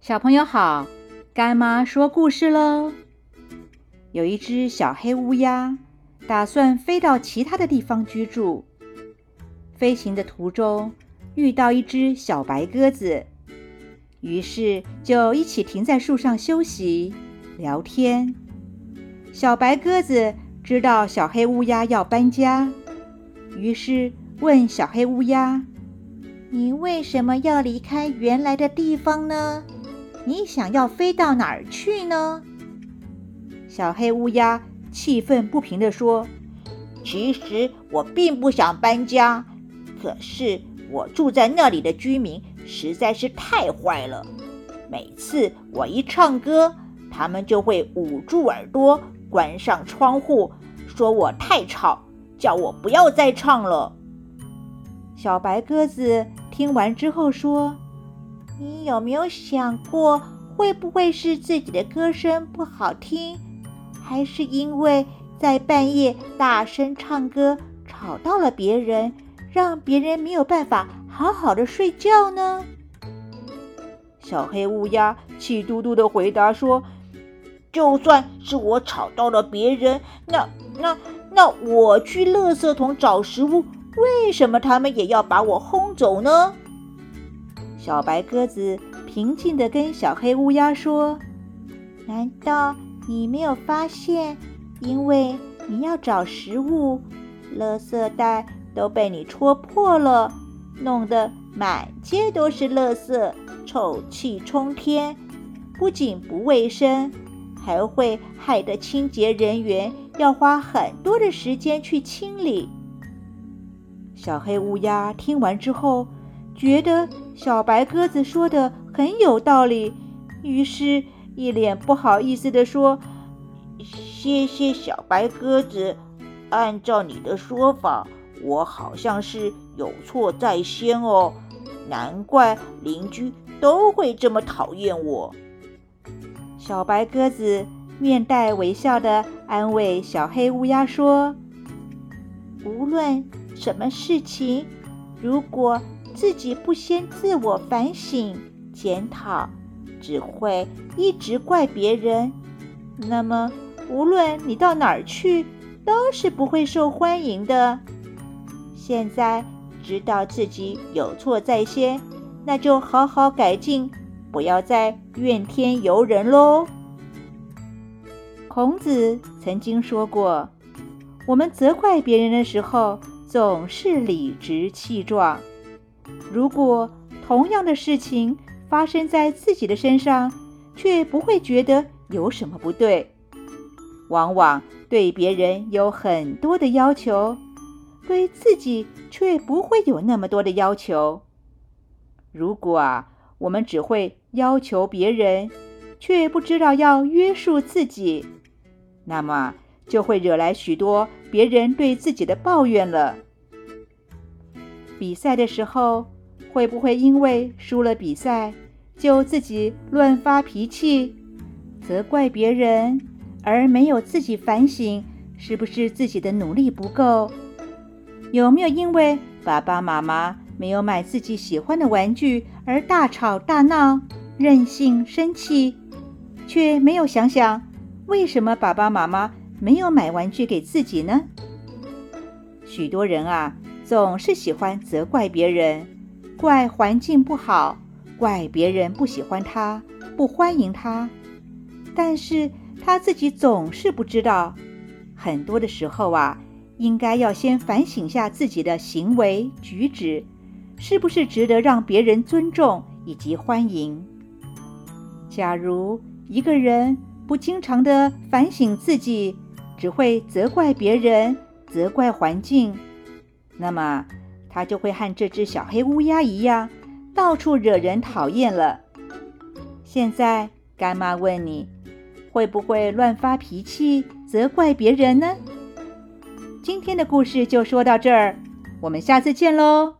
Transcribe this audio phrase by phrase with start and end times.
[0.00, 0.86] 小朋友好，
[1.34, 2.90] 干妈说故事喽。
[4.12, 5.76] 有一只小黑乌鸦，
[6.26, 8.64] 打算飞到其他的地方居住。
[9.76, 10.92] 飞行的途中
[11.34, 13.26] 遇到一只小白鸽子，
[14.22, 17.12] 于是就一起停在树上休息
[17.58, 18.34] 聊天。
[19.34, 22.72] 小白鸽子知道小黑乌鸦要搬家，
[23.54, 24.10] 于是
[24.40, 25.62] 问小黑乌鸦
[26.48, 29.62] ：“你为什么要离开原来的地方呢？”
[30.30, 32.40] 你想要飞到哪儿去呢？
[33.68, 34.62] 小黑乌鸦
[34.92, 36.24] 气愤不平地说
[37.04, 39.44] ：“其实我并不想搬家，
[40.00, 44.24] 可是我住在那里的居民实在是太坏了。
[44.88, 46.72] 每次我一唱歌，
[47.10, 50.52] 他们就会捂住耳朵，关上窗户，
[50.86, 52.04] 说我太吵，
[52.38, 53.92] 叫我不要再唱了。”
[55.18, 57.74] 小白鸽子听完之后说。
[58.62, 60.20] 你有没有想过，
[60.54, 63.38] 会不会是自己的歌声不好听，
[64.04, 65.06] 还是因为
[65.38, 67.56] 在半夜大声唱歌
[67.88, 69.14] 吵到了别人，
[69.50, 72.62] 让别人没有办法好好的睡觉呢？
[74.20, 76.82] 小黑乌鸦气嘟嘟的回答说
[77.72, 80.46] ：“就算是我吵到了别人，那
[80.78, 80.94] 那
[81.32, 83.64] 那我去垃圾桶找食物，
[83.96, 86.52] 为什么他们也要把我轰走呢？”
[87.90, 91.18] 小白鸽子平静地跟小黑乌鸦说
[92.06, 92.72] ：“难道
[93.08, 94.36] 你没有发现，
[94.78, 95.34] 因为
[95.66, 97.00] 你要找食物，
[97.58, 98.46] 垃圾袋
[98.76, 100.32] 都被你戳破了，
[100.80, 103.32] 弄得满街都是垃圾，
[103.66, 105.16] 臭气冲天，
[105.76, 107.10] 不仅不卫生，
[107.60, 112.68] 还会害得清洁人员要花很多的时间去清理。”
[114.14, 116.06] 小黑乌鸦听完之后。
[116.52, 117.08] 觉得
[117.42, 119.94] 小白鸽子说的很有道理，
[120.42, 121.02] 于是，
[121.34, 122.98] 一脸不好意思地说
[123.80, 125.96] ：“谢谢小白鸽子。
[126.50, 128.06] 按照你的说法，
[128.42, 131.32] 我好像是有错在先哦，
[131.88, 135.34] 难怪邻居都会这么讨厌我。”
[136.60, 137.64] 小白鸽子
[137.98, 141.34] 面带微笑地安慰小黑乌鸦说
[142.66, 143.24] ：“无论
[143.54, 144.66] 什么事情，
[145.22, 145.80] 如果……”
[146.20, 148.36] 自己不先自我反省
[148.74, 149.48] 检讨，
[150.02, 152.30] 只会一直怪别人。
[152.98, 153.50] 那么，
[153.88, 155.46] 无论你到哪儿去，
[155.82, 157.80] 都是不会受欢迎的。
[158.76, 159.42] 现在
[159.82, 161.98] 知道自己有错在先，
[162.44, 163.90] 那就好好改进，
[164.30, 166.66] 不要再怨天尤人喽。
[168.46, 170.50] 孔子曾经说过
[171.26, 175.40] ：“我们责怪别人的时候，总是理直气壮。”
[176.30, 176.90] 如果
[177.26, 178.36] 同样的事情
[178.68, 180.32] 发生在自己的身上，
[180.76, 183.12] 却不会觉得有什么不对，
[184.08, 187.36] 往往对别人有很多的要求，
[188.06, 191.22] 对自己却不会有那么多的要求。
[192.32, 193.08] 如果啊，
[193.38, 195.50] 我们只会要求别人，
[195.98, 198.24] 却不知道要约束自己，
[199.04, 199.54] 那么
[199.88, 203.16] 就会惹来许多别人对自己的抱怨了。
[204.98, 206.06] 比赛的时候，
[206.52, 208.52] 会不会因为输了比赛，
[208.96, 211.14] 就自己乱发脾气，
[211.86, 213.00] 责怪别人，
[213.42, 215.04] 而没有自己反省
[215.36, 217.30] 是不是自己的努力不够？
[218.32, 224.00] 有没有因为爸爸妈妈没有买自己喜欢的玩具而大吵大闹、
[224.38, 225.76] 任性生气，
[226.46, 227.62] 却没有想想
[228.06, 231.22] 为什么爸爸妈妈没有买玩具给自己呢？
[232.64, 233.56] 许多人啊。
[233.82, 235.84] 总是喜欢责怪别人，
[236.40, 237.76] 怪环境不好，
[238.16, 239.82] 怪别人不喜欢他，
[240.16, 241.10] 不欢迎他。
[241.94, 242.50] 但是
[242.82, 244.54] 他自己总是不知道，
[245.14, 246.40] 很多的时候啊，
[246.78, 250.24] 应该要先反省下自己的行为举止，
[250.78, 254.02] 是不是值得让别人尊重以及欢迎。
[255.28, 256.96] 假如一个人
[257.26, 259.36] 不经常的反省自己，
[259.76, 262.74] 只会责怪别人，责怪环境。
[263.58, 264.06] 那么，
[264.50, 266.68] 它就会和这只小黑乌鸦一样，
[267.14, 268.80] 到处惹人讨厌了。
[269.84, 271.68] 现在，干妈问你，
[272.32, 275.36] 会不会乱发脾气，责怪别人呢？
[276.62, 278.36] 今天的故事就说到这儿，
[278.80, 279.99] 我们下次见喽。